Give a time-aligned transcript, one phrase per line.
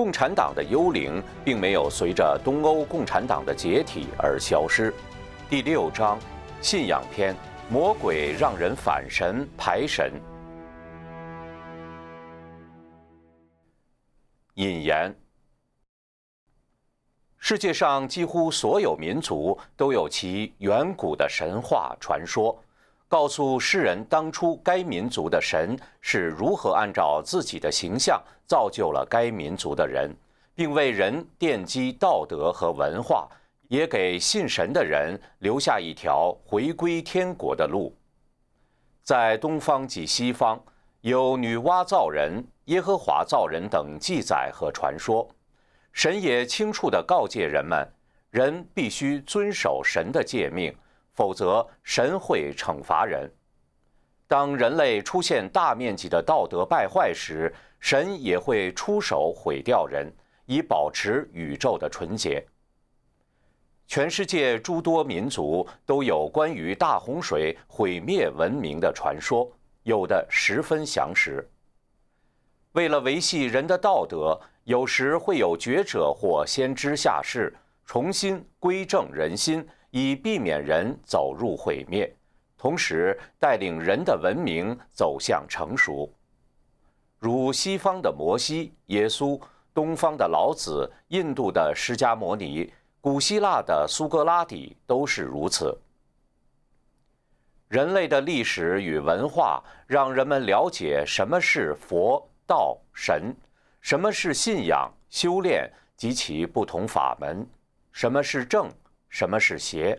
[0.00, 4.94] 共产党的幽灵并没有随着东欧共产党的解体而消失。
[5.46, 6.18] 第六章，
[6.62, 7.36] 信仰篇：
[7.68, 10.10] 魔鬼让人反神排神。
[14.54, 15.14] 引言：
[17.36, 22.58] 世界上几乎所有民族都有其远古的神话传说。
[23.10, 30.14] 告诉世人，当初该民族的神是如何按照自己的形象造就了该民族的人，
[30.54, 33.28] 并为人奠基道德和文化，
[33.66, 37.92] 也给信神的人留下一条回归天国的路。
[39.02, 40.62] 在东方及西方，
[41.00, 45.28] 有女娲造人、耶和华造人等记载和传说，
[45.92, 47.84] 神也清楚地告诫人们，
[48.30, 50.72] 人必须遵守神的诫命。
[51.20, 53.30] 否则，神会惩罚人。
[54.26, 60.10] 当人类出现大面积的道德败坏时，神也会出手毁掉人，
[60.46, 62.42] 以保持宇宙的纯洁。
[63.86, 69.46] 全世界诸多民族都有关于大洪水毁灭文明的传说，
[69.82, 71.46] 有的十分详实。
[72.72, 79.68] 为了维系人的道德，有时会有觉者或先知下世，重新归正人心。
[79.90, 82.12] 以避免人走入毁灭，
[82.56, 86.12] 同时带领人的文明走向成熟。
[87.18, 89.40] 如西方的摩西、耶稣，
[89.74, 95.76] 东方的老子，印度的释迦牟尼，古希腊的苏格拉底，都是如此。
[97.68, 103.34] 人类的历史与文化让人们了解什么是佛、道、神，
[103.80, 107.46] 什么是信仰、修炼及其不同法门，
[107.92, 108.68] 什么是正。
[109.10, 109.98] 什么是邪？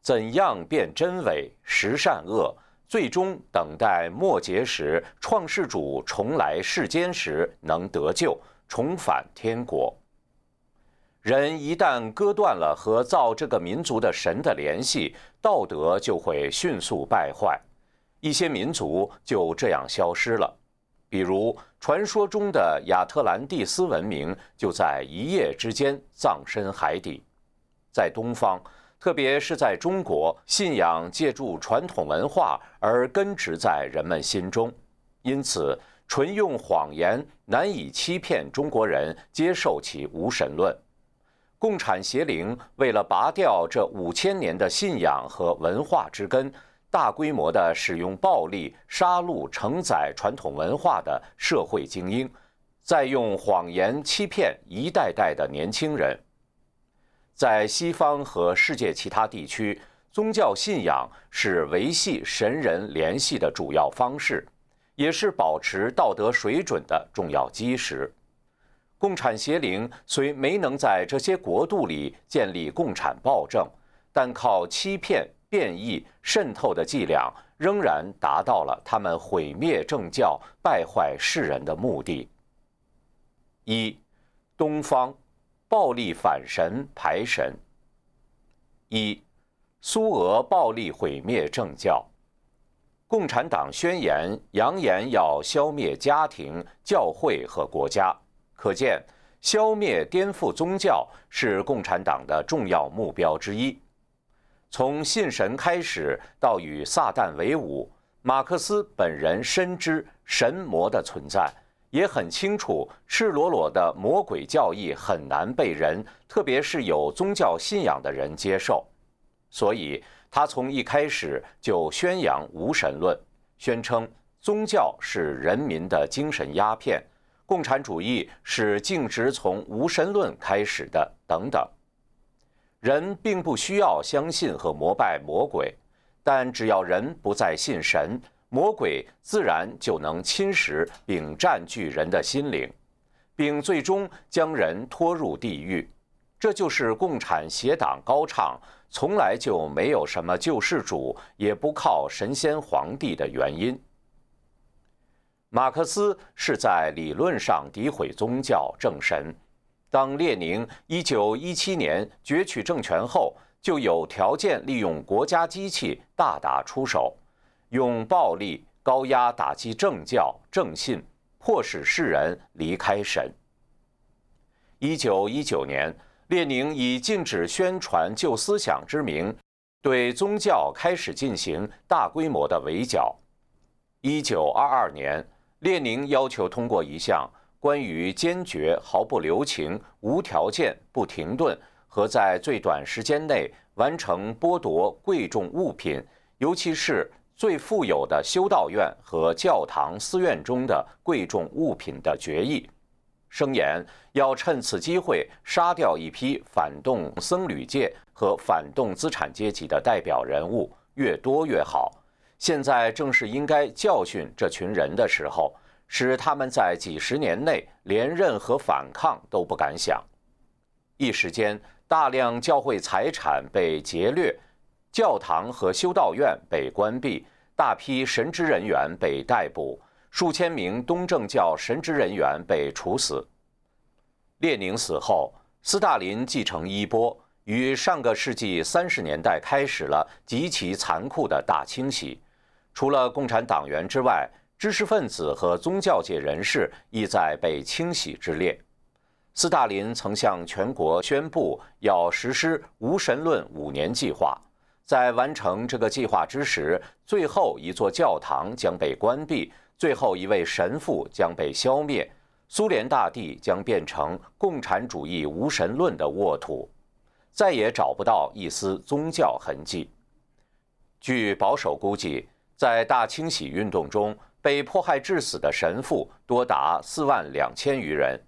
[0.00, 2.56] 怎样辨真伪、识善恶？
[2.86, 9.96] 最终等待末劫时，创世主重来世间时，能得救，重返天国。
[11.22, 17.60] 人一旦割断了和造这个民族的神的联系，道德就会迅速败坏，
[18.20, 20.56] 一些民族就这样消失了。
[21.08, 27.22] 比如传说中的亚特兰蒂斯文明，就在一夜之间葬身海底。
[27.92, 28.60] 在东方，
[28.98, 34.72] 特别是在中国，信仰借助传统文化而根植在人们心中，
[35.22, 40.76] 因此纯用谎言难以欺骗中国人接受其无神论。
[41.58, 46.50] 共产邪灵为了拔掉这五千年的信仰和文化之根，
[46.90, 52.28] 大规模地使用暴力杀戮承载传统文化的社会精英，
[52.82, 56.18] 再用谎言欺骗一代代的年轻人。
[57.40, 59.80] 在西方和世界其他地区，
[60.12, 64.46] 宗教信仰是维系神人联系的主要方式，
[64.94, 68.12] 也是保持道德水准的重要基石。
[68.98, 73.66] 共产邪灵虽没能在这些国度里建立共产暴政，
[74.12, 82.28] 但靠欺骗、变异、渗透的伎俩，仍然达到了他们毁灭政教、败坏世人的目的。
[83.64, 83.98] 一，
[84.58, 85.14] 东方。
[85.70, 87.56] 暴力反神排神。
[88.88, 89.22] 一，
[89.80, 92.04] 苏俄暴力毁灭政教。
[93.06, 98.12] 共产党宣言扬言要消灭家庭、教会和国家，
[98.52, 99.00] 可见
[99.40, 103.80] 消灭颠覆宗教是共产党的重要目标之一。
[104.70, 107.88] 从信神开始到与撒旦为伍，
[108.22, 111.48] 马克思本人深知神魔的存在。
[111.90, 118.86] 也很清楚，赤裸裸的魔鬼教义很难被人，特别是有宗教信仰的人接受，
[119.50, 123.18] 所以他从一开始就宣扬无神论，
[123.58, 124.08] 宣称
[124.40, 127.04] 宗教是人民的精神鸦片，
[127.44, 131.68] 共产主义是径直从无神论开始的等等。
[132.78, 135.76] 人并不需要相信和膜拜魔鬼，
[136.22, 138.18] 但只要人不再信神。
[138.50, 142.68] 魔鬼自然就能侵蚀并占据人的心灵，
[143.36, 145.88] 并最终将人拖入地狱。
[146.38, 148.60] 这就是共产邪党高唱
[148.90, 153.80] “从来就没有什么救世主，也不靠神仙皇帝”的原因。
[155.50, 159.32] 马克思是在理论上诋毁宗教正神。
[159.90, 167.16] 当列宁1917年攫取政权后，就有条件利用国家机器大打出手。
[167.70, 171.02] 用暴力高压打击政教正信，
[171.38, 173.32] 迫使世人离开神。
[174.78, 175.94] 一九一九年，
[176.28, 179.32] 列宁以禁止宣传旧思想之名，
[179.82, 183.16] 对宗教开始进行大规模的围剿。
[184.00, 185.24] 一九二二年，
[185.60, 187.30] 列宁要求通过一项
[187.60, 191.56] 关于坚决、毫不留情、无条件、不停顿
[191.86, 196.02] 和在最短时间内完成剥夺贵重物品，
[196.38, 197.08] 尤其是
[197.40, 202.68] 最富有的修道院和教堂、寺院中的贵重物品的决议，
[203.30, 203.82] 声言
[204.12, 211.90] 要趁此机会杀掉一批反动僧侣界和反动资产阶级的代表人物，越多越好。
[212.38, 215.56] 现在正是应该教训这群人的时候，
[215.88, 219.98] 使他们在几十年内连任何反抗都不敢想。
[220.98, 221.58] 一时间，
[221.88, 224.38] 大量教会财产被劫掠，
[224.92, 233.24] 教堂和修道院被关闭，大批神职人员被逮捕，数千名东正教神职人员被处死。
[234.38, 235.32] 列宁死后，
[235.62, 242.20] 斯大林继承衣钵，于上个世纪三十年代开始了极其残酷的大清洗。
[242.72, 244.28] 除了共产党员之外，
[244.58, 248.58] 知识分子和宗教界人士亦在被清洗之列。
[249.34, 254.36] 斯大林曾向全国宣布要实施无神论五年计划，
[254.90, 262.10] 在完成这个计划之时，最后一座教堂将被关闭，最后一位神父将被消灭，
[262.48, 266.68] 苏联大地将变成共产主义无神论的沃土，
[267.32, 269.88] 再也找不到一丝宗教痕迹。
[271.00, 272.28] 据保守估计。
[272.56, 278.20] 在大清洗运动中被迫害致死的神父多达四万两千余人。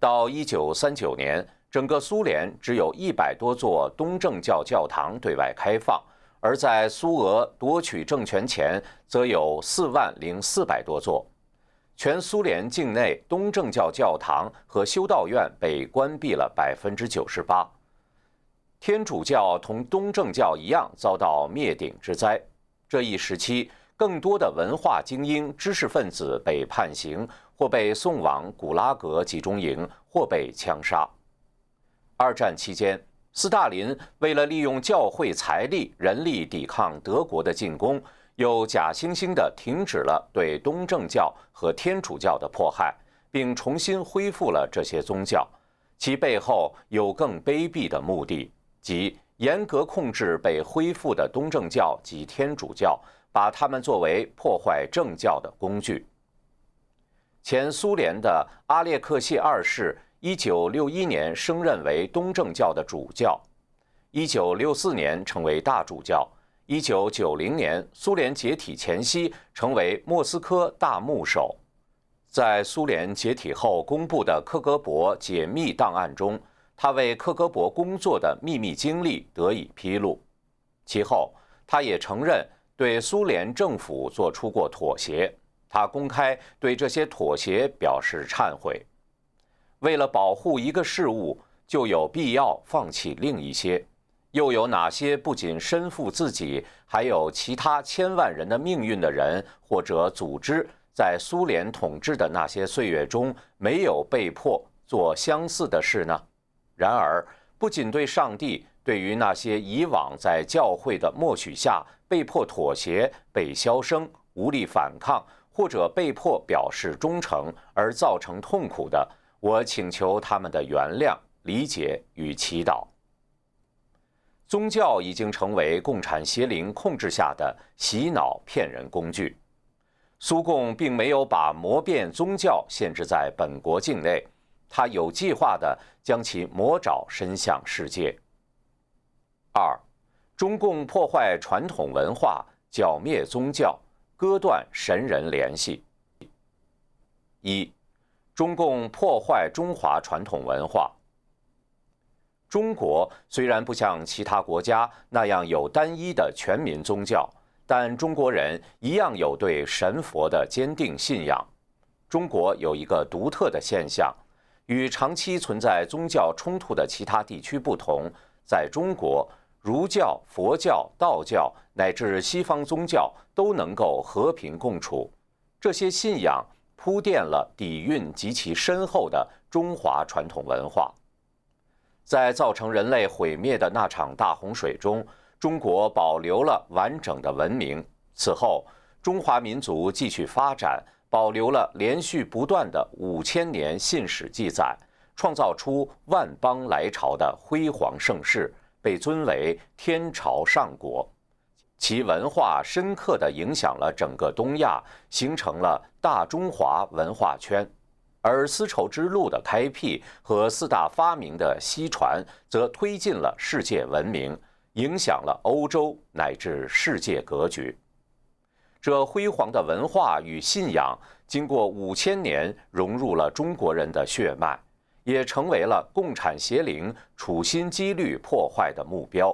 [0.00, 1.46] 到一九三九年，
[1.76, 6.02] 整个苏联只有一百多座东正教教堂对外开放，
[6.40, 11.26] 而在苏俄夺取政权前，则有四万零四百多座。
[11.94, 17.70] 全苏联境内东正教教堂和修道院被关闭了百分之九十八。
[18.80, 22.40] 天主教同东正教一样遭到灭顶之灾。
[22.88, 31.06] 这一时期，更多的文化精英、知识分子被判刑，或被送往古拉格集中营，或被枪杀。
[32.16, 33.00] 二战期间，
[33.32, 38.02] 斯大林为了利用教会财力、人力抵抗德国的进攻，
[38.36, 42.94] 又假惺惺地停止了对东正教和天主教的迫害，
[43.30, 45.46] 并重新恢复了这些宗教。
[45.98, 49.18] 其背后有更卑鄙的目的，即。
[49.38, 52.98] 严格控制被恢复的东正教及天主教，
[53.32, 56.06] 把他们作为破坏正教的工具。
[57.42, 63.40] 前苏联的阿列克谢二世，一九六一年升任为东正教的主教，
[64.10, 66.28] 一九六四年成为大主教，
[66.66, 71.54] 一九九零年苏联解体前夕成为莫斯科大牧首。
[72.28, 76.40] 在苏联解体后公布的克格勃解密档案中。
[76.78, 80.22] 他为克格勃工作的秘密经历得以披露，
[80.84, 81.34] 其后
[81.66, 82.46] 他也承认
[82.76, 85.34] 对苏联政府做出过妥协，
[85.70, 88.84] 他公开对这些妥协表示忏悔。
[89.86, 93.86] 为了保护一个事物，就有必要放弃另一些，
[94.32, 106.20] 又有哪些不仅身负自己，还有其他千万人的命运的人或者组织，在苏联统治的那些岁月中没有被迫做相似的事呢？
[106.74, 107.24] 然而，
[107.56, 119.08] 不仅对上帝，对于那些以往在教会的默许下被迫妥协、被消声、无力反抗，或者被迫表示忠诚而造成痛苦的，
[119.40, 122.86] 我请求他们的原谅、理解与祈祷。
[124.46, 129.36] 宗教已经成为共产邪灵控制下的洗脑骗人工具。
[130.18, 134.26] 苏共并没有把魔变宗教限制在本国境内。
[134.68, 138.18] 他有计划地将其魔爪伸向世界。
[139.52, 139.78] 二，
[140.36, 143.78] 中共破坏传统文化，剿灭宗教，
[144.16, 145.84] 割断神人联系。
[147.42, 147.72] 一，
[148.36, 150.92] 中共破坏中华传统文化。
[152.50, 157.26] 中国虽然不像其他国家那样有单一的全民宗教，
[157.66, 161.42] 但中国人一样有对神佛的坚定信仰。
[162.10, 164.14] 中国有一个独特的现象。
[164.66, 168.10] 与长期存在宗教冲突的其他地区不同，
[168.44, 169.26] 在中国，
[169.60, 175.08] 儒教、佛教、道教乃至西方宗教都能够和平共处。
[175.60, 176.44] 这些信仰
[176.76, 180.94] 铺垫了底蕴极其深厚的中华传统文化。
[182.04, 185.04] 在造成人类毁灭的那场大洪水中，
[185.40, 187.84] 中国保留了完整的文明。
[188.14, 188.64] 此后，
[189.02, 190.80] 中华民族继续发展。
[191.08, 194.76] 保留了连续不断的五千年信史记载，
[195.14, 198.52] 创造出万邦来朝的辉煌盛世，
[198.82, 201.08] 被尊为天朝上国。
[201.78, 207.68] 其文化深刻地影响了整个东亚，形成了大中华文化圈。
[208.22, 214.36] 而丝绸之路的开辟和四大发明的西传，则推进了世界文明，
[214.72, 217.78] 影响了欧洲乃至世界格局。
[218.80, 224.58] 这辉煌的文化与信仰，经过五千年融入了中国人的血脉，
[225.04, 229.32] 也成为了共产邪灵处心积虑破坏的目标。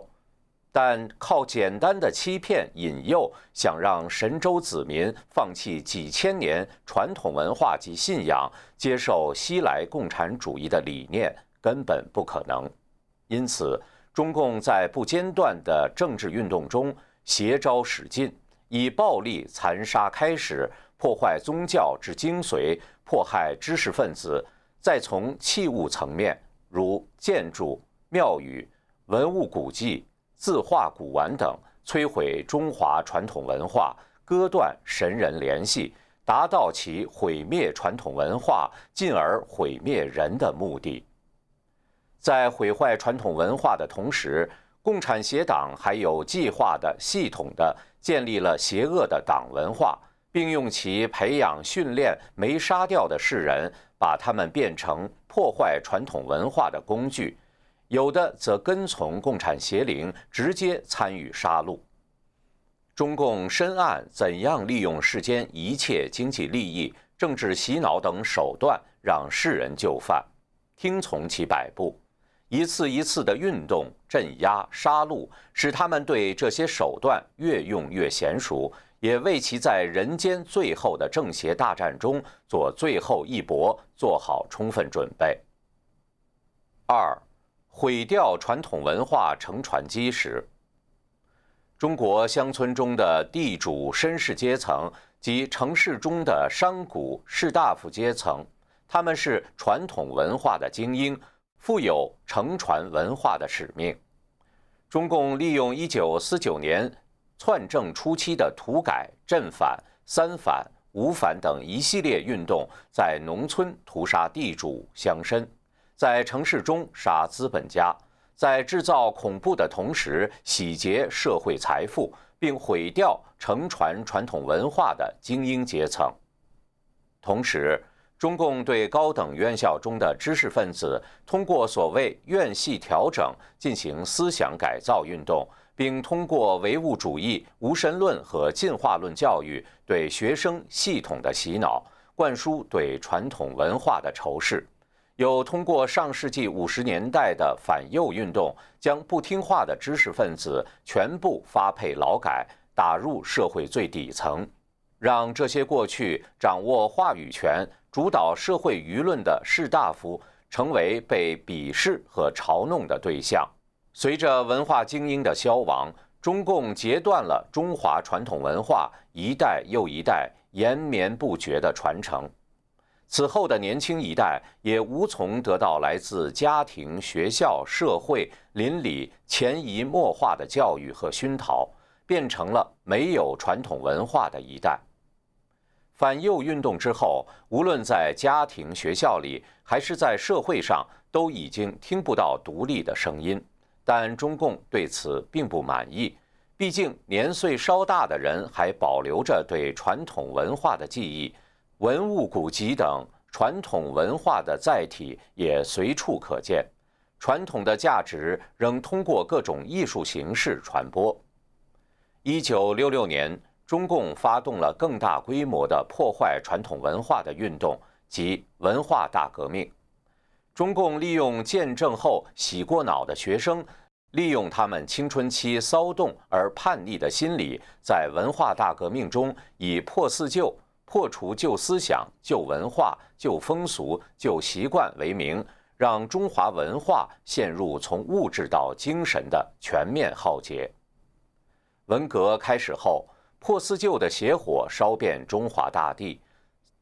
[0.75, 12.67] 但靠简单的欺骗引诱，想让神州子民放弃几千年传统文化及信仰，接受西来共产主义的理念，根本不可能。
[13.29, 13.79] 因此，
[14.15, 16.95] 中共在不间断的政治运动中
[17.27, 18.35] 携招使尽，
[18.69, 24.43] 以暴力残杀开始，破坏宗教之精髓，迫害知识分子；
[24.81, 26.35] 再从器物层面，
[26.71, 28.67] 如建筑、庙宇、
[29.07, 30.07] 文物古迹。
[30.43, 31.57] 字画、古玩等
[31.87, 35.95] 摧毁中华传统文化，割断神人联系，
[36.25, 41.07] 达到其毁灭传统文化，进而毁灭人的目的。
[42.19, 44.51] 在毁坏传统文化的同时，
[44.83, 49.97] 共产邪党还有计划的、系统的建立了邪恶的党文化，
[50.33, 57.39] 并用其培养、训练没杀掉的世人，把他们变成破坏传统文化的工具。
[57.93, 61.79] 有的则跟从共产邪灵，直接参与杀戮。
[62.95, 70.25] 中共深谙怎样利用世间一切经济利益、政治洗脑等手段，让世人就范，
[70.75, 72.01] 听从其摆布。
[72.49, 85.39] 一次一次的运动、镇压、杀戮，使他们对这些手段越用越娴熟，也为其在人间最后的正邪大战中做最后一搏做好充分准备。
[86.87, 87.15] 二。
[87.75, 90.47] 毁掉传统文化承传基石。
[91.79, 98.45] 中国乡村中的地主绅士阶层及城市中的商贾士大夫阶层，
[98.87, 101.19] 他们是传统文化的精英，
[101.57, 103.99] 负有承传文化的使命。
[104.89, 106.93] 中共利用1949年
[107.39, 115.45] 篡政初期的土改、镇反、三反、五反等一系列运动，在农村屠杀地主乡绅。
[116.03, 117.97] 在城市中杀资本家，
[118.35, 126.13] 在制造恐怖的同时洗劫社会财富，并毁掉承传传统文化的精英阶层。
[127.21, 127.81] 同时，
[128.19, 141.81] 中共对高等院校中的知识分子，通过所谓院系调整进行思想改造运动，并通过唯物主义、无神论和进化论教育，对学生系统的洗脑，
[142.17, 144.67] 灌输对传统文化的仇视。
[145.23, 154.45] 有通过上世纪五十年代的反右运动，将不听话的知识分子全部发配劳改，打入社会最底层，
[154.99, 163.49] 让这些过去掌握话语权、主导社会舆论的士大夫成为被鄙视和嘲弄的对象。
[163.93, 165.89] 随着文化精英的消亡，
[166.21, 172.29] 中共截断了中华传统文化一代又一代延绵不绝的传承。
[173.13, 181.69] 此后的年轻一代也无从得到来自家庭、学校、社会、邻里潜移默化的教育和熏陶，
[182.07, 184.81] 变成了没有传统文化的一代。
[185.93, 193.39] 反右运动之后，无论在家庭、学校里，还是在社会上，都已经听不到独立的声音。
[193.85, 196.17] 但中共对此并不满意，
[196.57, 201.35] 毕竟年岁稍大的人还保留着对传统文化的记忆。
[201.83, 206.65] 文物古籍等传统文化的载体也随处可见，
[207.19, 211.13] 传统的价值仍通过各种艺术形式传播。
[212.23, 213.37] 一九六六年，
[213.67, 217.77] 中共发动了更大规模的破坏传统文化的运动，
[218.09, 219.69] 即文化大革命。
[220.55, 223.65] 中共利用见证后洗过脑的学生，
[224.13, 230.57] 利用他们青春期骚动而叛逆的心理，在文化大革命中以破四旧。
[230.93, 235.43] 破除旧思想、旧文化、旧风俗、旧习惯为名，
[235.79, 240.71] 让中华文化陷入从物质到精神的全面浩劫。
[241.87, 243.09] 文革开始后，
[243.39, 246.21] 破四旧的邪火烧遍中华大地，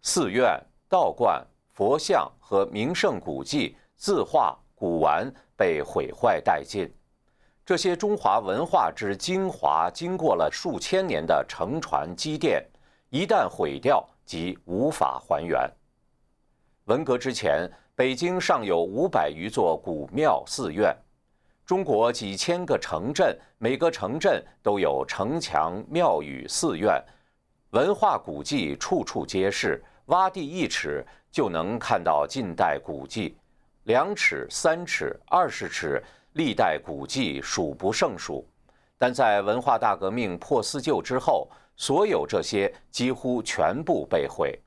[0.03, 6.93] 寺院、道观、佛像和名胜古迹、字画、古玩被毁坏殆尽。
[7.65, 12.61] 这些中华文化之精华，经过了数千年的承传积淀。
[13.11, 15.69] 一旦毁掉，即无法还原。
[16.85, 20.97] 文革之前，北京尚有五百余座古庙寺院，
[21.67, 27.05] 中国几千个城镇，每个城镇都有城墙、庙宇、寺院，
[27.71, 33.37] 文化古迹处处皆是，挖地一尺就能看到近代古迹，
[33.85, 36.01] 两尺、三尺、二十尺，
[36.35, 38.47] 历代古迹数不胜数。
[38.97, 41.51] 但在文化大革命破四旧之后，
[41.81, 44.61] 所有这些几乎全部被毁。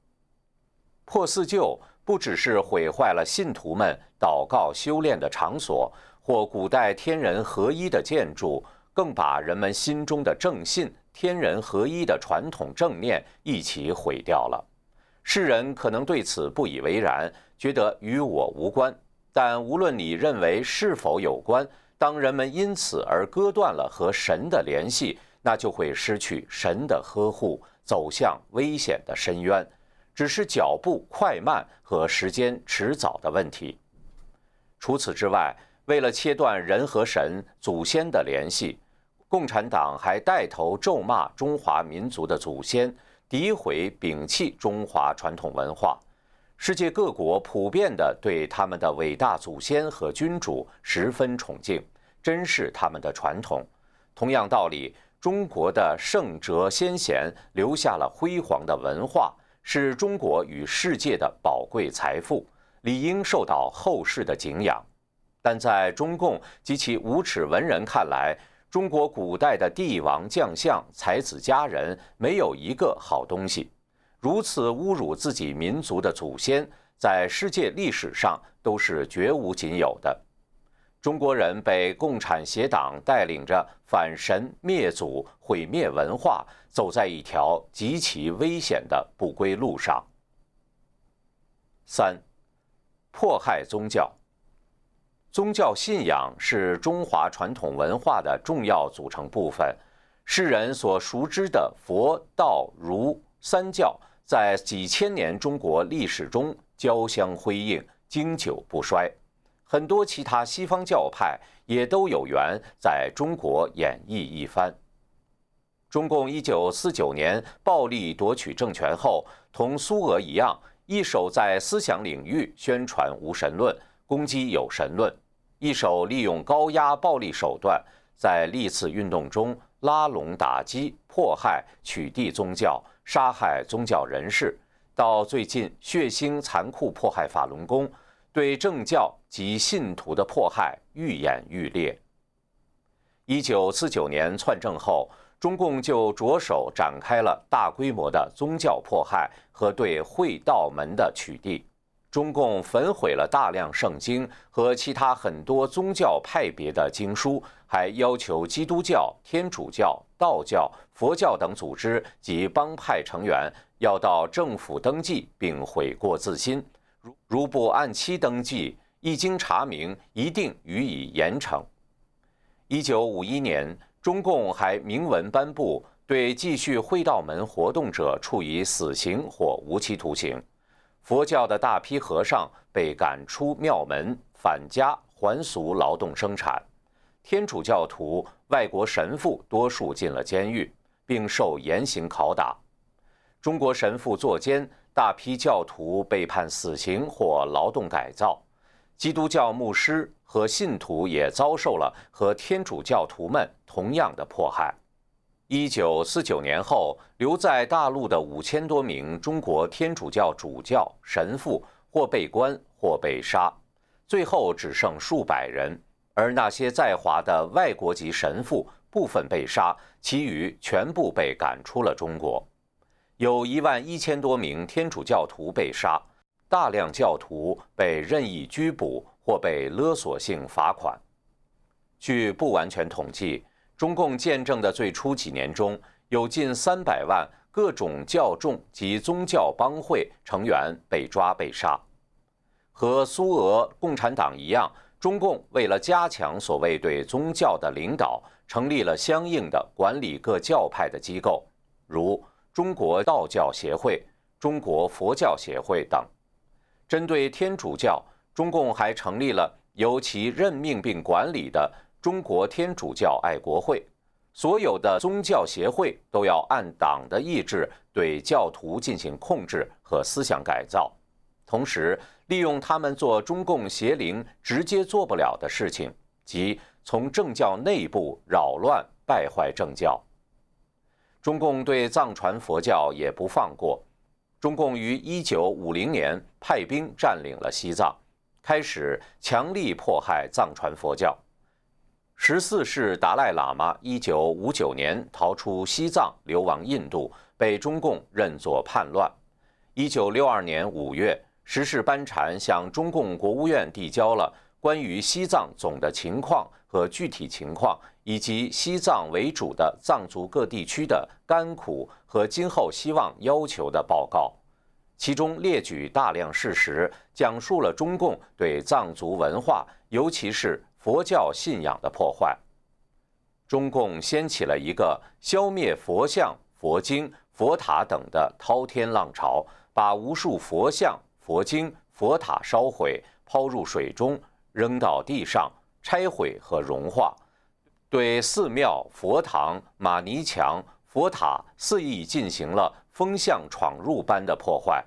[1.06, 8.66] 破四旧不只是毁坏了信徒们祷告修炼的场所或古代天人合一的建筑，
[8.96, 14.66] 更把人们心中的正信、天人合一的传统正念一起毁掉了。
[15.22, 18.92] 世人可能对此不以为然，觉得与我无关。
[19.32, 29.64] 但无论你认为是否有关，当人们因此而割断了和神的联系，那就会失去神的呵护，走向危险的深渊。
[30.16, 33.78] 只是脚步快慢和时间迟早的问题。
[34.80, 38.80] 除此之外，为了切断人和神、祖先的联系，
[39.28, 42.96] 共产党还带头咒骂中华民族的祖先。
[43.30, 46.00] 诋毁、摒弃中华传统文化，
[46.56, 51.84] 世界各国普遍地对他们的伟大祖先和君主十分崇敬，
[52.22, 53.66] 珍视他们的传统。
[54.14, 62.46] 同样道理，中国的圣哲先贤留下了辉煌的文化，是中国与世界的宝贵财富，
[62.82, 64.86] 理应受到后世的敬仰。
[65.42, 68.38] 但在中共及其无耻文人看来，
[68.70, 73.72] 中国古代的帝王将相、才子佳人没有一个好东西，
[74.20, 80.23] 如此侮辱自己民族的祖先，在世界历史上都是绝无仅有的。
[81.04, 90.02] 中国人被共产邪党带领着反神灭祖、毁灭文化，走在一条极其危险的不归路上。
[91.86, 92.18] 三，
[93.12, 94.10] 迫害宗教。
[95.30, 99.76] 宗教信仰是中华传统文化的重要组成部分。
[100.24, 109.12] 世人所熟知的佛道儒三教，在几千年中国历史中交相辉映，经久不衰。
[109.74, 114.72] 很多其他西方教派也都有缘在中国演绎一番。
[115.90, 120.56] 中共一九四九年暴力夺取政权后，同苏俄一样，
[120.86, 125.12] 一手在思想领域宣传无神论，攻击有神论。
[125.58, 127.84] 一手利用高压暴力手段，
[128.16, 134.56] 在历次运动中拉拢、打击、迫害、取缔宗教、杀害宗教人士，
[134.94, 137.92] 到最近血腥残酷迫害法轮功，
[138.32, 142.00] 对政教及信徒的迫害愈演愈烈。
[143.26, 151.64] 一九四九年篡政后，中共就着手展开了大规模的宗教迫害和对会道门的取缔。
[152.12, 166.64] 中共焚毁了大量圣经和其他很多宗教派别的经书，还要求基督教、天主教、道教、佛教等组织及帮派成员要到政府登记并悔过自新，
[167.02, 171.62] 如如不按期登记，一经查明，一定予以严惩。
[172.70, 180.42] 一九五一年，中共还明文颁布，对继续会道门活动者处以死刑或无期徒刑。
[181.02, 186.58] 佛教的大批和尚被赶出庙门，返家还俗劳动生产；
[187.22, 190.74] 天主教徒、外国神父多数进了监狱，
[191.06, 192.56] 并受严刑拷打。
[193.42, 198.42] 中国神父作奸，大批教徒被判死刑或劳动改造。
[198.98, 204.74] 基督教牧师和信徒也遭受了和天主教徒们同样的迫害。
[205.48, 213.54] 一九四九年后，留在大陆的五千多名中国天主教主教、神父或被关或被杀，
[214.08, 215.80] 最后只剩数百人。
[216.16, 222.44] 而那些在华的外国籍神父，部分被杀，其余全部被赶出了中国。
[223.18, 226.02] 有一万一千多名天主教徒被杀，
[226.54, 230.96] 大量教徒被任意拘捕或被勒索性罚款。
[231.98, 233.44] 据不完全统计。
[233.76, 235.76] 中共建政的最初几年中，
[236.10, 241.78] 有近三百万各种教众及宗教帮会成员被抓被杀。
[242.72, 251.44] 和苏俄共产党一样，中共为了加强所谓对宗教的领导，成立了相应的管理各教派的机构，
[251.88, 254.06] 如中国道教协会、
[254.40, 256.06] 中国佛教协会等。
[256.94, 258.00] 针对天主教，
[258.36, 261.74] 中共还成立了由其任命并管理的。
[262.00, 263.84] 中国天主教爱国会，
[264.32, 270.96] 所有的宗教协会都要按党的意志对教徒进行控制和思想改造，
[271.48, 275.92] 同时利用他们做中共邪灵直接做不了的事情，
[276.24, 280.00] 即从政教内部扰乱败坏政教。
[281.24, 283.84] 中共对藏传佛教也不放过，
[284.44, 287.96] 中共于1950年派兵占领了西藏，
[288.42, 291.18] 开始强力迫害藏传佛教。
[292.18, 299.10] 十四世达赖喇嘛1959年逃出西藏，流亡印度，被中共认作叛乱。
[299.76, 304.30] 1962年5月，十世班禅向中共国务院递交了
[304.60, 307.80] 关于西藏总的情况和具体情况。
[308.06, 314.32] 以及西藏为主的藏族各地区的甘苦和今后希望要求的报告，
[314.98, 322.38] 其中列举大量事实，讲述了中共对藏族文化，尤其是佛教信仰的破坏。
[323.48, 334.22] 中共掀起了一个消灭佛像、佛经、佛塔等的滔天浪潮，把无数佛像、佛经、佛塔烧毁、抛入水中、
[334.52, 337.16] 扔到地上、拆毁和融化。
[337.90, 344.86] 对寺庙、佛堂、玛尼墙、佛塔肆意进行了风向闯入般的破坏，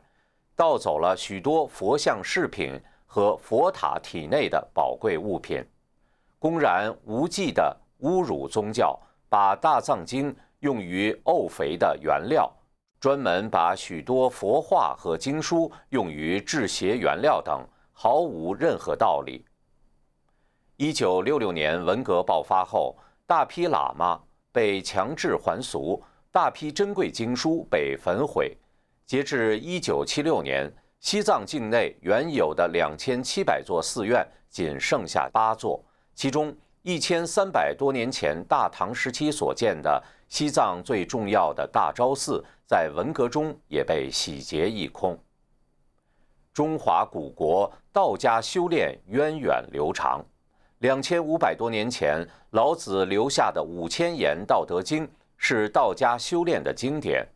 [0.55, 5.67] 盗走了许多佛像饰品和佛塔体内的宝贵物品，
[6.39, 8.97] 公然无忌地侮辱宗教，
[9.29, 12.49] 把大藏经用于沤肥的原料，
[13.01, 19.45] 专门把许多佛画和经书用于制鞋原料等，毫无任何道理。
[20.77, 24.21] 一九六六年文革爆发后，大批喇嘛
[24.57, 28.57] 被强制还俗，大批珍贵经书被焚毁。
[29.05, 45.19] 截至一九七六年，西藏境内原有的两千七百座寺院仅剩下八座，其中一千三百多年前大唐时期所建的西藏最重要的大昭寺，在文革中也被洗劫一空。
[46.55, 50.25] 中华古国道家修炼源远流长。
[50.81, 55.07] 两千五百多年前，老子留下的五千言《道德经》
[55.39, 57.27] 是道家修炼的经典。《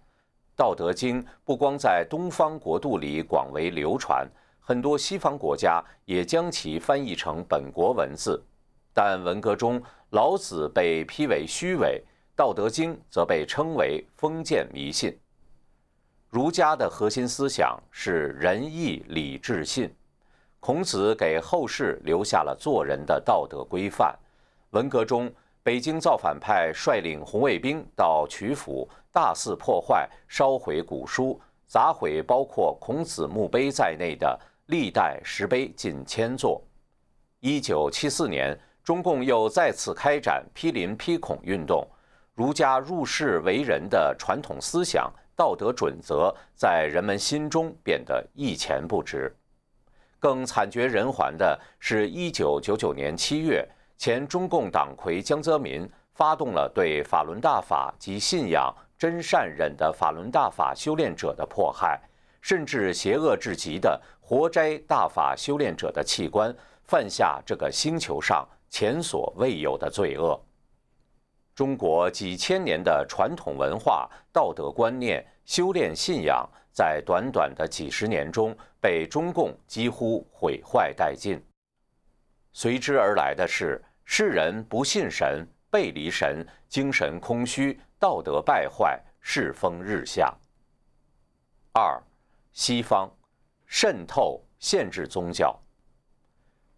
[0.54, 4.28] 道德经》不光在东方国度里广为流传，
[4.60, 8.42] 很多西方国家也将其翻译成本国文字。
[8.92, 12.02] 但文革中，老子被批为虚伪，
[12.36, 15.18] 《道德经》则被称为封建迷信。
[16.28, 19.90] 儒家的核心思想是仁义礼智信。
[20.60, 24.14] 孔子给后世留下了做人的道德规范。
[24.70, 36.62] 文革中，北京造反派率领红卫兵到曲阜大肆破坏、烧毁古书，砸毁包括孔子墓碑在内的历代石碑近千座。
[37.40, 41.86] 一九七四年，中共又再次开展批林批孔运动，
[42.34, 49.34] 儒家入世为人的传统思想、道德准则在人们心中变得一钱不值。
[50.20, 61.98] 更惨绝人寰的是，一九九九年七月，前中共党魁江泽民发动了对法轮大法及信仰真善忍的法轮大法修炼者的迫害，
[62.42, 66.54] 甚至邪恶至极的活摘大法修炼者的器官，
[66.84, 70.38] 犯下这个星球上前所未有的罪恶。
[71.54, 76.46] 中国几千年的传统文化、道德观念、修炼信仰。
[76.72, 81.42] 在短短的几十年中，被中共几乎毁坏殆尽。
[82.52, 90.34] 随之而来的是世人不信神、背离神、精神空虚、道德败坏、世风日下。
[91.72, 92.02] 二，
[92.52, 93.08] 西方
[93.66, 95.56] 渗透限制宗教，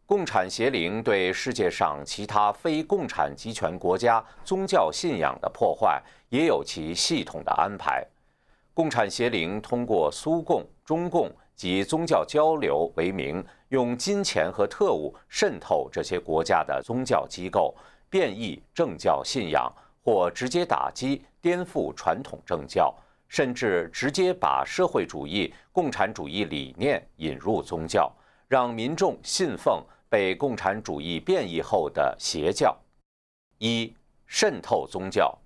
[0.05, 8.07] 共产邪灵对世界上其他非共产集权国家宗教信仰的破坏，也有其系统的安排。
[8.75, 17.75] 共产邪灵通过苏共、中共及宗教交流为名，用金钱和特务渗透这些国家的宗教机构，
[18.09, 19.71] 变异政教信仰，
[20.03, 22.95] 或直接打击、颠覆传统政教，
[23.29, 28.11] 甚至直接把社会主义、共产主义理念引入宗教，
[28.49, 32.75] 让民众信奉被共产主义变异后的邪教。
[33.59, 33.95] 一、
[34.27, 35.39] 渗透宗教。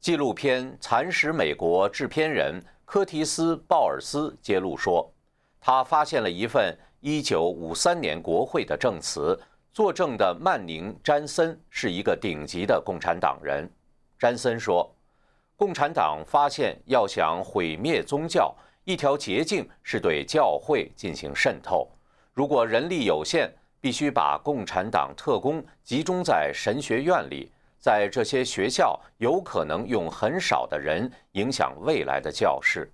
[0.00, 5.10] 纪录片《蚕食美国》制片人科提斯·鲍尔斯揭露说，
[5.60, 9.36] 他发现了一份1953年国会的证词，
[9.72, 13.68] 作证的曼宁·詹森是一个顶级的共产党人。
[14.18, 14.88] 詹森说，
[15.56, 18.54] 共产党发现要想毁灭宗教，
[18.84, 21.88] 一条捷径是对教会进行渗透。
[22.32, 27.50] 如果人力有限，必须把共产党特工集中在神学院里。
[27.86, 32.92] 在这些学校，有可能用很少的人影响未来的教士。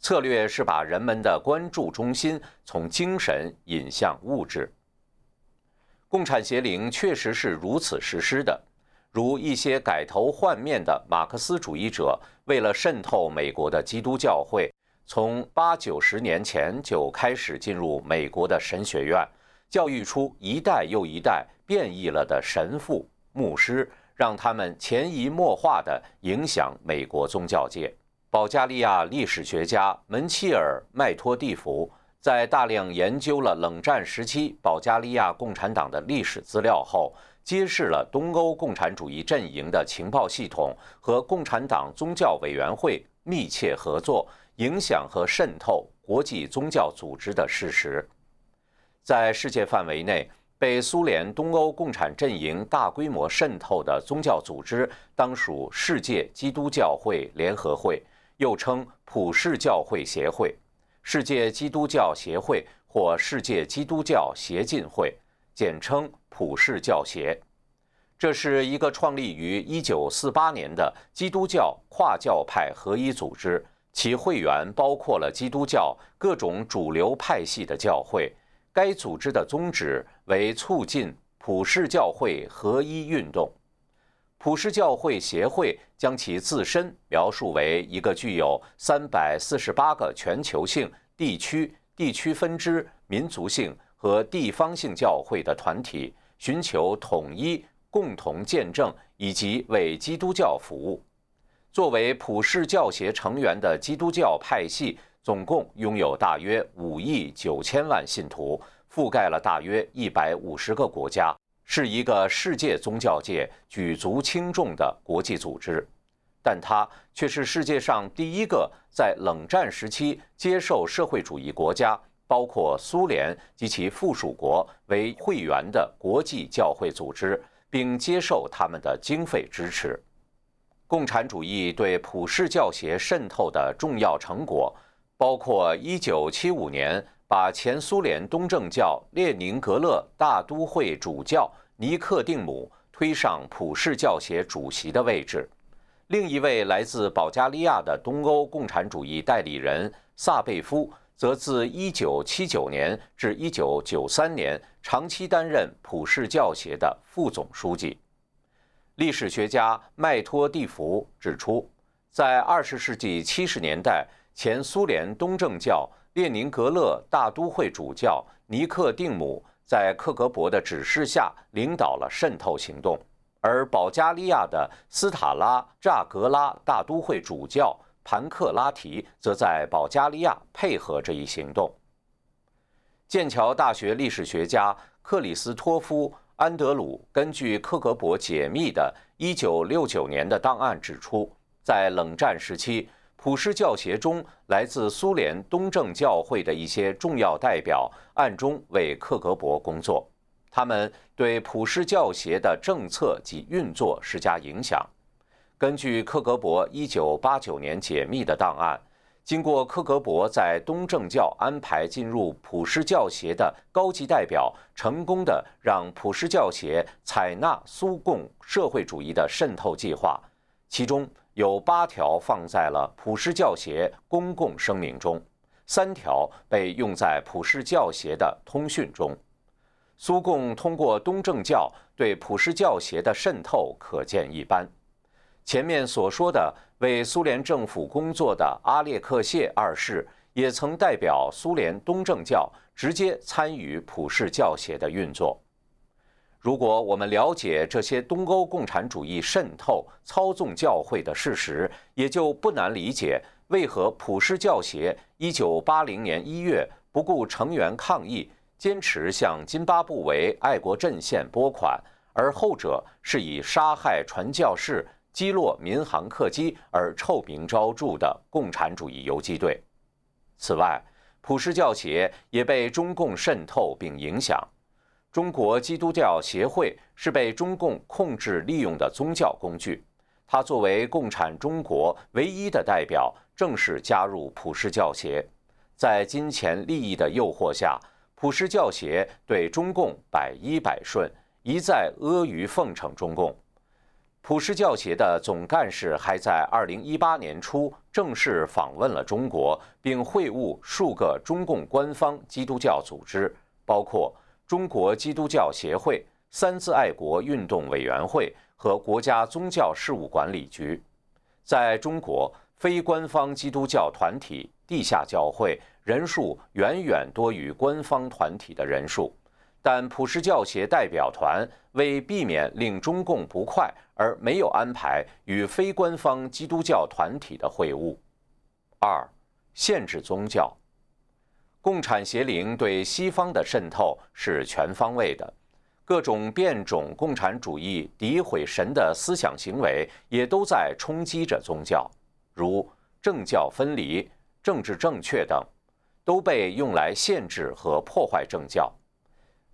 [0.00, 4.68] 策略是把人们的关注中心从精神引向物质。
[6.08, 8.60] 共产邪灵确实是如此实施的，
[9.12, 14.68] 如一些改头换面的马克思主义者，为了渗透美国的基督教会，
[15.04, 19.24] 从八九十年前就开始进入美国的神学院，
[19.70, 27.94] 教育出一代又一代变异了的神父、牧师，让他们潜移默化地影响美国宗教界。
[28.30, 31.88] 保加利亚历史学家门切尔·麦托蒂夫
[32.20, 44.26] 在大量研究了冷战时期保加利亚共产党的历史资料后，揭示了东欧共产主义阵营的情报系统和共产党宗教委员会密切合作。
[44.56, 48.08] 影响和渗透国际宗教组织的事实，
[49.02, 50.26] 在世界范围内
[50.58, 58.02] 被苏联东欧共产阵营大规模渗透的宗教组织，当属世界基督教会联合会，
[58.38, 60.56] 又称普世教会协会、
[61.02, 65.14] 世界基督教协会或世界基督教协进会，
[65.54, 67.38] 简称普世教协。
[68.18, 73.64] 这是一个创立于1948年的基督教跨教派合一组织。
[73.92, 78.30] 其会员包括了基督教各种主流派系的教会。
[78.76, 83.50] 该组织的宗旨为促进普世教会合一运动。
[84.36, 101.02] 普世教会协会将其自身描述为一个具有三百四十八个全球性、地区、地区分支、民族性和地方性教会的团体，寻求统一、共同见证以及为基督教服务。
[101.72, 111.34] 作为普世教协成员的基督教派系，总共拥有大约五亿九千万信徒，覆盖了大约一百五十个国家，
[111.64, 115.84] 是一个世界宗教界举足轻重的国际组织。
[116.44, 130.00] 但它却是世界上第一个在冷战时期接受社会主义国家，包括苏联及其附属国为会员的国际教会组织，并接受他们的经费支持。
[130.86, 134.72] 共产主义对普世教协渗透的重要成果，
[135.16, 145.48] 包括1975年把前苏联东正教列宁格勒大都会主教尼克定姆推上普世教协主席的位置。
[146.08, 157.98] 另一位来自保加利亚的东欧共产主义代理人萨贝夫，则自1979年至1993年长期担任普世教协的副总书记。
[158.94, 161.68] 历史学家麦托蒂夫指出，
[162.10, 172.98] 在20世纪70年代，前苏联东正教列宁格勒大都会主教尼克定姆在克格勃的指示下领导了渗透行动，
[173.40, 181.74] 而保加利亚的斯塔拉扎格拉大都会主教盘克拉提则在保加利亚配合这一行动。
[183.08, 186.14] 剑桥大学历史学家克里斯托夫。
[186.36, 192.90] 安德鲁根据克格勃解密的1969年的档案指出，在冷战时期，
[193.26, 200.08] 普世教协中来自苏联东正教会的一些重要代表暗中为克格勃工作，
[200.48, 204.80] 他们对普世教协的政策及运作施加影响。
[205.58, 208.80] 根据克格勃1989年解密的档案。
[209.24, 220.16] 经过克格勃在东正教安排进入普世教协的高级代表，成功的让普世教协采纳苏共社会主义的渗透计划，
[220.68, 225.20] 其中有八条放在了普世教协公共声明中，
[225.66, 229.14] 三条被用在普世教协的通讯中。
[229.98, 234.66] 苏共通过东正教对普世教协的渗透可见一斑。
[235.44, 245.38] 前面所说的为苏联政府工作的阿列克谢二世，也曾代表苏联东正教直接参与普世教协的运作。
[246.46, 261.82] 如果我们了解这些东欧共产主义渗透、操纵教会的事实，也就不难理解为何普世教协1980年1月不顾成员抗议，坚持向津巴布韦爱国阵线拨款，
[262.12, 264.86] 而后者是以杀害传教士。
[265.12, 269.60] 击落民航客机而臭名昭著的共产主义游击队。
[270.38, 270.80] 此外，
[271.20, 274.38] 普世教协也被中共渗透并影响。
[275.16, 279.82] 中国基督教协会是被中共控制利用的宗教工具。
[280.26, 285.26] 它作为共产中国唯一的代表，正式加入普世教协。
[285.74, 287.80] 在金钱利益的诱惑下，
[288.14, 293.34] 普世教协对中共百依百顺，一再阿谀奉承中共。
[294.20, 304.14] 普世教协的总干事还在2018年初正式访问了中国，并会晤数个中共官方基督教组织，包括
[304.46, 310.80] 中国基督教协会、三自爱国运动委员会和国家宗教事务管理局。
[311.42, 319.12] 在中国，非官方基督教团体、地下教会人数远远多于官方团体的人数，
[319.62, 327.96] 但普世教协代表团为避免令中共不快，而没有安排与非官方基督教团体的会晤。
[328.78, 329.08] 二、
[329.54, 330.56] 限制宗教。
[331.66, 335.34] 共产邪灵对西方的渗透是全方位的。
[335.84, 341.90] 各种变种共产主义诋毁神的思想行为，也都在冲击着宗教，
[342.34, 342.64] 如
[343.02, 344.08] 政教分离、
[344.44, 345.44] 政治正确等，
[346.04, 348.72] 都被用来限制和破坏政教。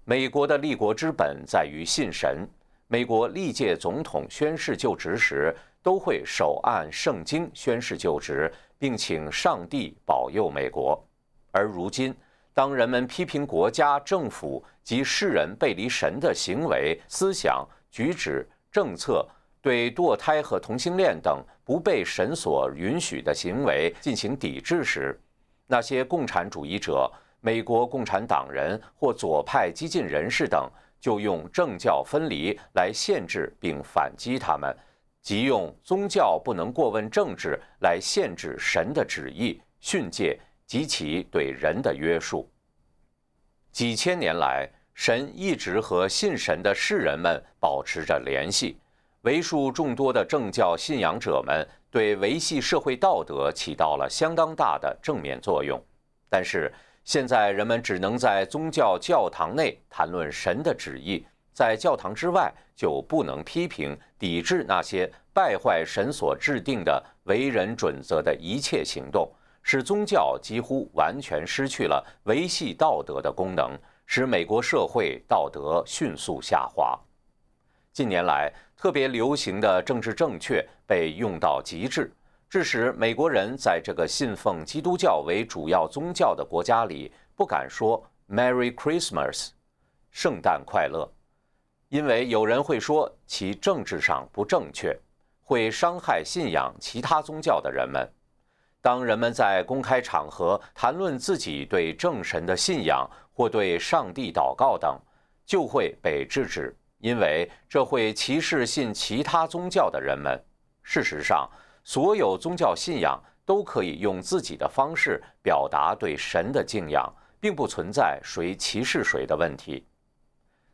[0.05, 2.47] 美国的立国之本在于信神，
[2.89, 11.03] 美国历届总统宣誓就职时，都会手按圣经宣誓就职，并请上帝保佑美国。
[11.53, 12.15] 而如今，
[12.53, 19.27] 当人们批评国家、政府及世人背离神的行为、思想、举止、政策，
[19.61, 25.19] 对堕胎和同性恋等不被神所允许的行为进行抵制时，
[25.67, 27.11] 那些共产主义者、
[27.41, 30.69] 美国共产党人或左派激进人士等，
[31.01, 34.75] 就用政教分离来限制并反击他们，
[35.21, 40.41] 即用宗教不能过问政治来限制神的旨意、训诫。
[40.73, 42.51] 及其对人的约束。
[43.73, 48.79] 几千年来，神一直和信神的世人们保持着联系。
[49.21, 55.79] 为数众多的政教信仰者们对维系社会道德起到了相当大的正面作用。
[56.31, 56.73] 但是，
[57.05, 69.31] 现在人们只能在宗教教堂内谈论神的旨意，在教堂之外就不能批评、抵制那些败坏神所制定的为人准则的一切行动。
[69.63, 76.99] 使宗教几乎完全失去了维系道德的功能，使美国社会道德迅速下滑。
[77.93, 82.13] 近年来，特别流行的政治正确被用到极致，
[82.49, 89.51] 致使美国人在这个信奉基督教为主要宗教的国家里不敢说 “Merry Christmas”（
[90.11, 91.11] 圣诞快乐），
[91.89, 94.99] 因为有人会说其政治上不正确，
[95.43, 98.11] 会伤害信仰其他宗教的人们。
[98.83, 105.01] 当人们在公开场合谈论自己对正神的信仰或对上帝祷告等，
[105.47, 110.37] 就会被制止，因为这会歧视信其他宗教的人们。
[110.83, 111.49] 事实上，
[111.85, 119.87] 所有宗教信仰都可以用自己的方式表达对神的敬仰，并不存在谁歧视谁的问题。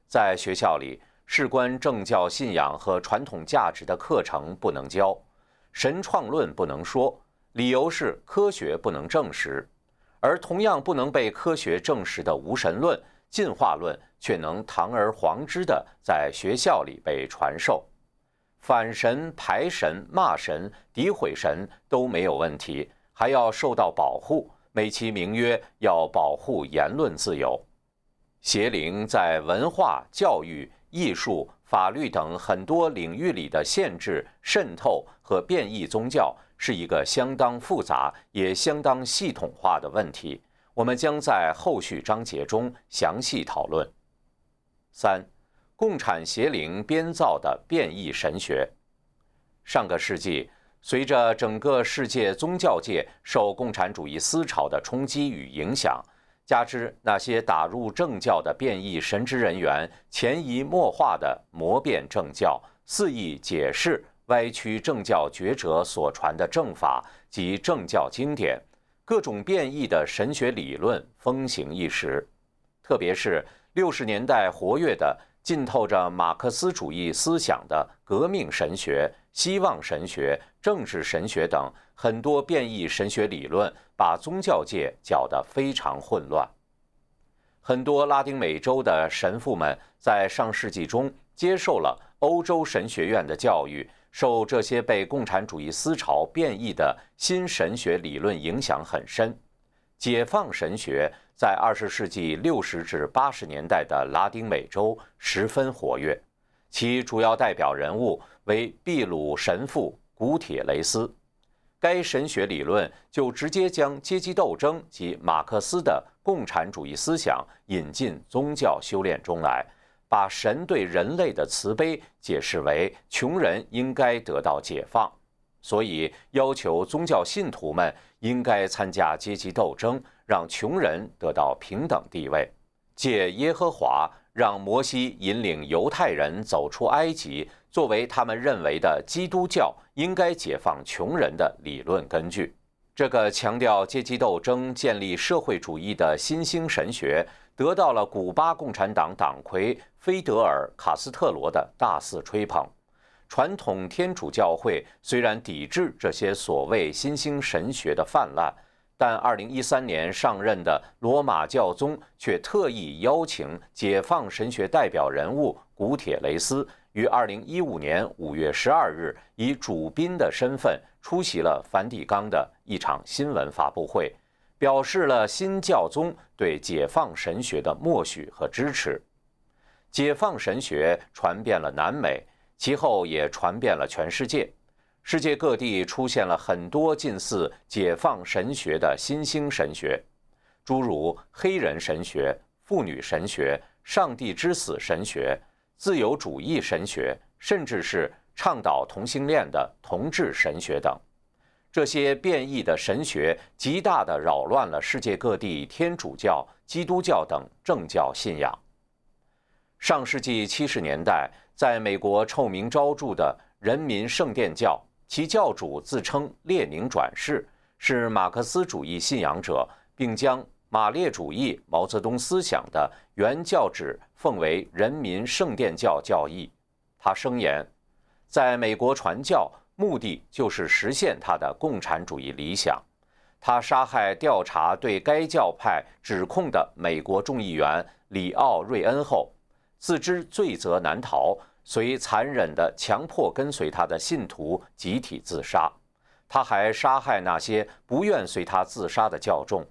[0.07, 5.15] 在学校里，事关政教信仰和传统价值的课程不能教，
[5.73, 7.23] 神创论不能说。
[7.59, 9.69] 理由是科学不能证实，
[10.21, 12.97] 而同样不能被科学证实的无神论、
[13.31, 17.85] 进化论却能堂而皇之的在学校里被传授。
[18.61, 27.61] 反神、排神、骂神、诋毁神都没有问题，还要受到保护，美其名曰要保护言论自由。
[28.41, 36.37] 邪灵在文化、教育、艺术、法律等很多领域里的限制、渗透和变异宗教。
[36.61, 40.43] 是一个相当复杂也相当系统化的问题，
[40.75, 43.89] 我们将在后续章节中详细讨论。
[44.91, 45.25] 三，
[45.77, 48.69] 共产邪灵编造的变异神学。
[49.63, 50.51] 上个世纪，
[50.83, 56.05] 随着整个世界宗教界受共产主义思潮的冲击与影响，
[56.49, 64.03] 加之那些打入政教的变异神职人员潜移默化的磨变政教，肆意解释。
[64.29, 68.59] 歪曲政教学者所传的政法及政教经典，
[69.05, 72.27] 各种变异的神学理论风行一时。
[72.83, 86.49] 特别是六十年代活跃的、浸透着马克思主义思想的革命神学、希望神学、政治神学等很多变异神学理论，把宗教界搅得非常混乱。
[87.61, 93.85] 很多拉丁美洲的神父们在上世纪中接受了欧洲神学院的教育。
[94.13, 99.37] 受这些被共产主义思潮变异的新神学理论影响很深，
[99.99, 106.17] 解放神学在二十世纪六十至八十年代的拉丁美洲十分活跃，
[106.71, 111.13] 其主要代表人物为秘鲁神父古铁雷斯。
[111.81, 119.65] 该神学理论就直接将阶级斗争及马克思的共产主义思想引进宗教修炼中来。
[120.11, 125.07] 把神对人类的慈悲解释为穷人应该得到解放，
[125.61, 132.51] 所以要求宗教信徒们应该参加阶级斗争，让穷人得到平等地位。
[132.97, 142.55] 借耶和华让摩西引领犹太人走出埃及，作为他们认为的基督教应该解放穷人的理论根据。
[142.95, 147.27] 这个强调阶级斗争、建立社会主义的新兴神学，
[147.57, 152.65] 得到了古巴共产党党魁菲德尔·卡斯特罗的大肆吹捧。
[153.29, 158.55] 传统天主教会虽然抵制这些所谓新兴神学的泛滥，
[158.97, 166.65] 但2013年上任的罗马教宗却特意邀请解放神学代表人物古铁雷斯。
[166.99, 174.13] 于二零一五年五月十二日，以主宾的身份出席了梵蒂冈的一场新闻发布会，
[174.59, 179.01] 表示了新教宗对解放神学的默许和支持。
[179.93, 182.21] 解放神学传遍了南美，
[182.57, 184.53] 其后也传遍了全世界。
[185.05, 190.03] 世界各地出现了很多近似解放神学的新兴神学，
[190.65, 195.41] 诸如黑人神学、妇女神学、上帝之死神学。
[195.79, 201.01] 自由主义神学，甚至是倡导同性恋的同志神学等，
[201.71, 208.53] 这些变异的神学极大地扰乱了世界各地天主教、基督教等正教信仰。
[209.79, 217.49] 上世纪七十年代，在美国臭名昭著的人民圣殿教，其教主自称列宁转世，
[217.79, 220.45] 是马克思主义信仰者，并将。
[220.71, 226.51] 马列主义、毛泽东思想的原教旨奉为人民圣殿教教义。
[226.99, 227.67] 他声言，
[228.29, 232.79] 在美国传教目的就是实现他的共产主义理想。
[233.41, 239.33] 他杀害调查对该教派指控的美国众议员里奥·瑞恩后，
[239.79, 245.71] 自知罪责难逃，遂残忍地强迫跟随他的信徒集体自杀。
[246.29, 249.65] 他还杀害那些不愿随他自杀的教众。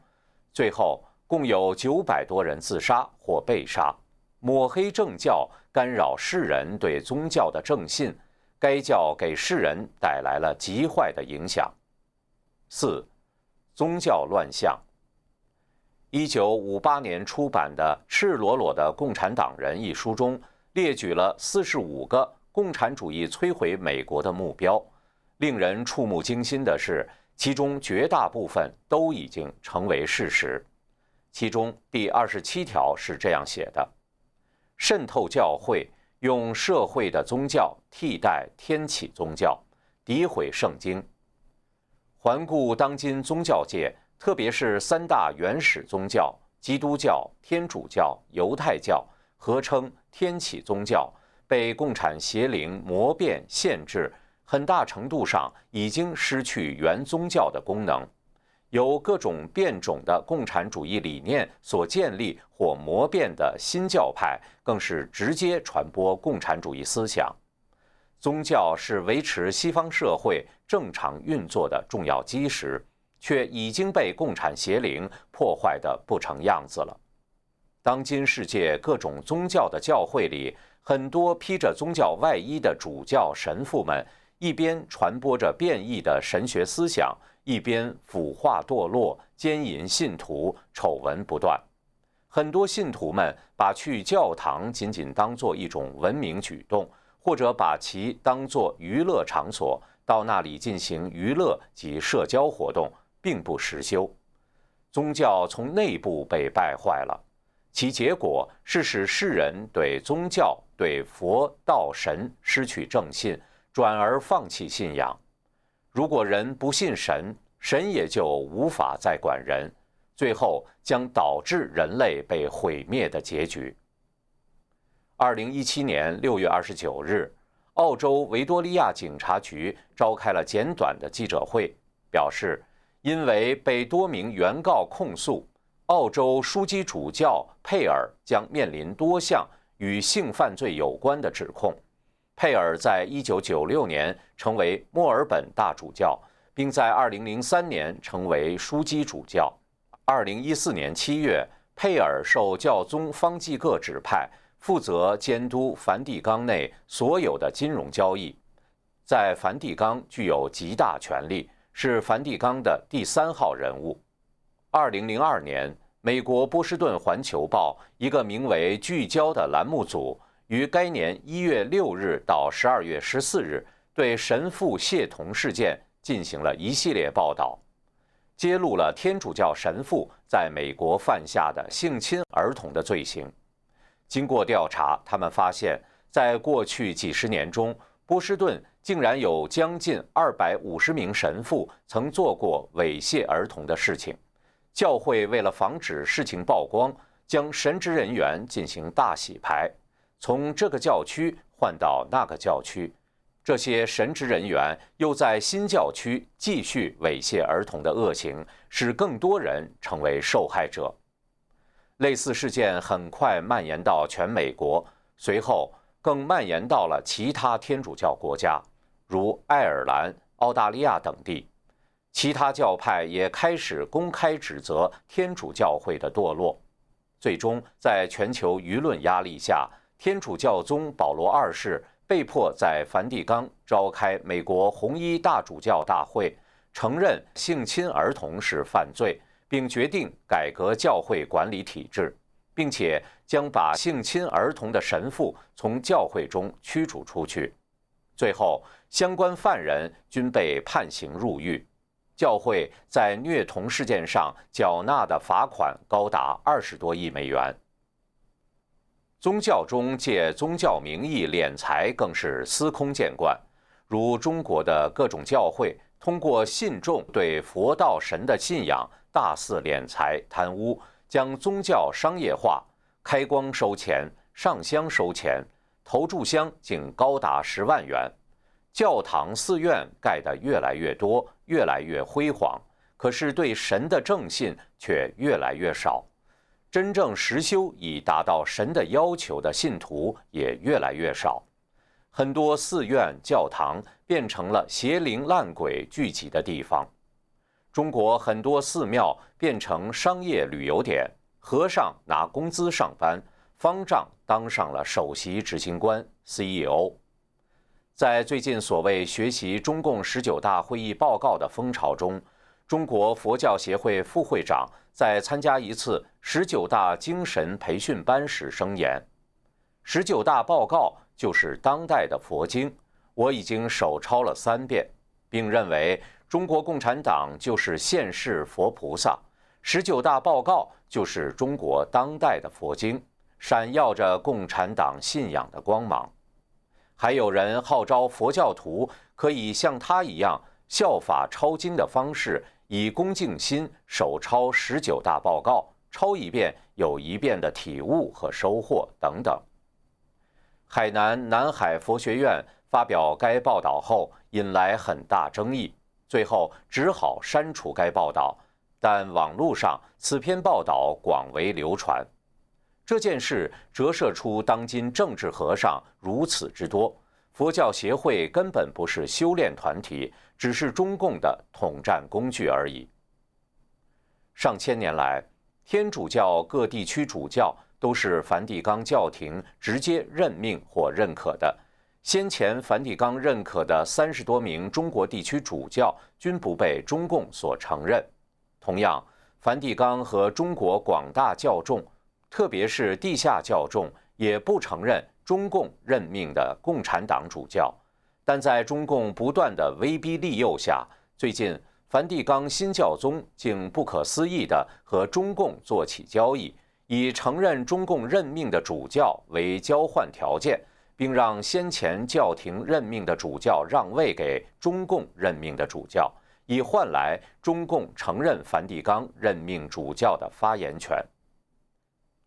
[0.57, 3.95] 最后，共有九百多人自杀或被杀。
[4.39, 8.11] 抹黑政教，干扰世人对宗教的正信，
[8.57, 11.71] 该教给世人带来了极坏的影响。
[12.69, 13.07] 四，
[13.75, 14.75] 宗教乱象。
[16.09, 20.41] 一九五八年出版的《赤裸裸的共产党人》一书中，
[20.73, 24.83] 列举了四十五个共产主义摧毁美国的目标。
[25.37, 27.07] 令人触目惊心的是。
[27.37, 30.65] 其中绝大部分都已经成为事实。
[31.31, 33.87] 其中第二十七条是这样写的：
[34.75, 35.87] 渗透教会，
[36.19, 39.57] 用社会的宗教替代天启宗教，
[40.03, 41.01] 诋毁圣经。
[42.17, 49.07] 环顾当今宗教界，特别是三大原始宗教——基督教、天主教、犹太教，
[49.37, 51.13] 合称天启宗教，
[51.45, 54.11] 被共产邪灵魔变限制。
[54.49, 58.07] 很大程度上已经失去原宗教的功能，
[58.69, 67.29] 由各种变种的共产主义理念所建立或磨变的新教派，更是直接传播共产主义思想。
[68.21, 72.81] 宗教是维持西方社会正常运作的重要基石，
[73.19, 76.97] 却已经被共产邪灵破坏得不成样子了。
[77.83, 84.07] 当今世界各种宗教的教会里，很多披着宗教外衣的主教神父们。
[84.39, 91.59] 一边传播着变异的神学思想，一边腐化堕落、奸淫信徒，丑闻不断。
[92.27, 96.87] 很多信徒们把去教堂仅仅当做一种文明举动，
[97.19, 104.07] 或者把其当作娱乐场所，到那里进行娱乐及社交活动，并不实修。
[104.91, 107.19] 宗教从内部被败坏了，
[107.71, 113.35] 其结果是使世人对宗教、对佛道神失去正信。
[113.77, 115.15] 转而放弃信仰。
[115.91, 119.71] 如果人不信神，神也就无法再管人，
[120.15, 123.77] 最后将导致人类被毁灭的结局。
[125.15, 127.31] 二零一七年六月二十九日，
[127.75, 131.71] 澳洲维多利亚警察局召开了简短的记者会，
[132.09, 132.65] 表示，
[133.03, 135.47] 因为被多名原告控诉，
[135.85, 139.47] 澳洲枢机主教佩尔将面临多项
[139.77, 141.71] 与性犯罪有关的指控。
[142.37, 146.17] 佩尔在一九九六年成为墨尔本大主教，
[146.53, 149.51] 并在二零零三年成为枢机主教。
[150.05, 151.43] 二零一四年七月，
[151.75, 154.29] 佩尔受教宗方济各指派，
[154.59, 158.37] 负责监督梵蒂冈内所有的金融交易，
[159.03, 163.99] 在梵蒂冈具有极大权力，是梵蒂冈的第三号人物。
[164.69, 170.15] 二零零二年，美国波士顿环球报一个名为“聚焦”的栏目组。
[170.47, 177.59] 于该年一月六日到十二月十四日，对神父谢童事件进行了一系列报道，
[178.37, 183.29] 揭露了天主教神父在美国犯下的性侵儿童的罪行。
[184.07, 185.77] 经过调查，他们发现，
[186.09, 194.15] 在过去几十年中，波士顿竟然有将近二百五十名神父曾做过猥亵儿童的事情。
[194.73, 196.95] 教会为了防止事情曝光，
[197.25, 199.69] 将神职人员进行大洗牌，
[200.19, 202.93] 从这个教区换到那个教区。
[203.43, 210.93] 这些神职人员又在新教区继续猥亵儿童的恶行，使更多人成为受害者。
[211.97, 218.61] 类似事件很快蔓延到全美国，随后更蔓延到了其他天主教国家，
[219.07, 221.47] 如爱尔兰、澳大利亚等地。
[222.11, 226.59] 其他教派也开始公开指责天主教会的堕落。
[227.19, 231.83] 最终，在全球舆论压力下，天主教宗保罗二世。
[232.09, 236.33] 被迫在梵蒂冈召开美国红衣大主教大会，
[236.71, 239.19] 承认性侵儿童是犯罪，
[239.49, 242.17] 并决定改革教会管理体制，
[242.53, 247.53] 并且将把性侵儿童的神父从教会中驱逐出去。
[248.15, 251.67] 最后，相关犯人均被判刑入狱。
[252.15, 257.53] 教会在虐童事件上缴纳的罚款高达二十多亿美元。
[259.19, 263.35] 宗教中借宗教名义敛财更是司空见惯，
[263.87, 272.63] 如中国的各种教会通过信众对佛道神的信仰大肆敛财贪污，将宗教商业化，
[273.03, 275.43] 开光收钱，上香收钱，
[275.83, 278.07] 投注香竟高达十万元，
[278.71, 282.61] 教堂寺院盖得越来越多，越来越辉煌，
[282.95, 286.05] 可是对神的正信却越来越少。
[286.69, 291.41] 真正实修以达到神的要求的信徒也越来越少，
[292.09, 296.85] 很多寺院、教堂变成了邪灵烂鬼聚集的地方。
[297.71, 301.09] 中国很多寺庙变成商业旅游点，
[301.39, 303.21] 和尚拿工资上班，
[303.57, 306.91] 方丈当上了首席执行官 CEO。
[307.95, 312.21] 在最近所谓学习中共十九大会议报告的风潮中，
[312.67, 314.67] 中国佛教协会副会长。
[314.97, 318.99] 在参加一次十九大精神培训班时声言
[319.85, 322.75] ：“十九大报告就是当代的佛经，
[323.13, 324.89] 我已经手抄了三遍，
[325.29, 329.15] 并认为中国共产党就是现世佛菩萨，
[329.61, 332.99] 十九大报告就是中国当代的佛经，
[333.37, 336.11] 闪耀着共产党信仰的光芒。”
[336.97, 342.43] 还有人号召佛教徒可以像他一样效法抄经的方式。
[342.67, 349.41] 以恭敬心手抄十九大报告，抄一遍有一遍的体悟和收获等等。
[350.65, 355.73] 海南南海佛学院发表该报道后，引来很大争议，
[356.09, 358.37] 最后只好删除该报道。
[358.79, 362.05] 但网络上此篇报道广为流传，
[362.85, 366.93] 这件事折射出当今政治和尚如此之多。
[367.31, 372.87] 佛教协会根本不是修炼团体，只是中共的统战工具而已。
[374.33, 375.23] 上千年来，
[375.65, 381.57] 天主教各地区主教都是梵蒂冈教廷直接任命或认可的。
[382.03, 388.01] 先前梵蒂冈认可的三十多名中国地区主教均不被中共所承认。
[388.61, 389.03] 同样，
[389.41, 391.83] 梵蒂冈和中国广大教众，
[392.29, 395.03] 特别是地下教众，也不承认。
[395.25, 397.75] 中共任命的共产党主教，
[398.27, 401.57] 但在中共不断的威逼利诱下，最近
[401.87, 406.53] 梵蒂冈新教宗竟不可思议地和中共做起交易，
[406.87, 410.59] 以承认中共任命的主教为交换条件，
[410.97, 416.13] 并让先前教廷任命的主教让位给中共任命的主教，
[416.47, 421.01] 以换来中共承认梵蒂冈任命主教的发言权。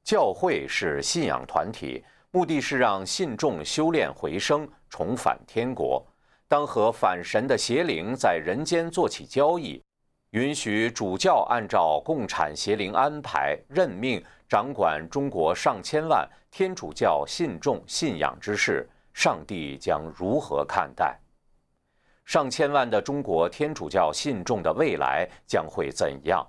[0.03, 2.03] 教会是信仰团体。
[2.33, 6.05] 目的是让信众修炼回升，重返天国。
[6.47, 9.81] 当和反神的邪灵在人间做起交易，
[10.33, 21.17] 允许主教按照共产邪灵安排任命掌管中国上千万天主教信众信仰之事，上帝将如何看待？
[22.25, 26.47] 上千万的中国天主教信众的未来将会怎样？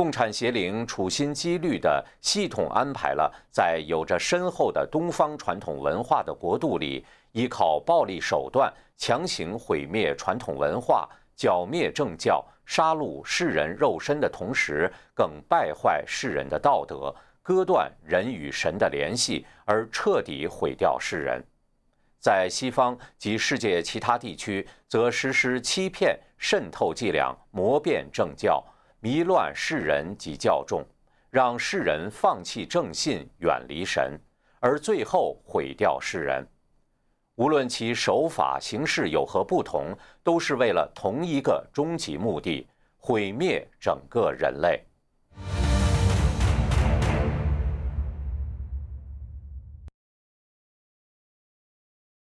[0.00, 21.44] 共产邪灵处心积虑地系统安排了，在有着深厚的东方传统文化的国度里，依靠暴力手段强行毁灭传统文化、剿灭政教、杀戮世人肉身的同时，更败坏世人的道德，割断人与神的联系，而彻底毁掉世人。
[22.18, 28.64] 在西方及世界其他地区，则实施欺骗、渗透伎俩，磨变政教。
[29.02, 30.84] 迷乱世人及教众，
[31.30, 34.20] 让世人放弃正信，远离神，
[34.60, 36.46] 而最后毁掉世人。
[37.36, 42.68] 无论其手法形式有何不同，都是为了同一个终极目的——
[43.00, 44.84] 毁灭整个人类。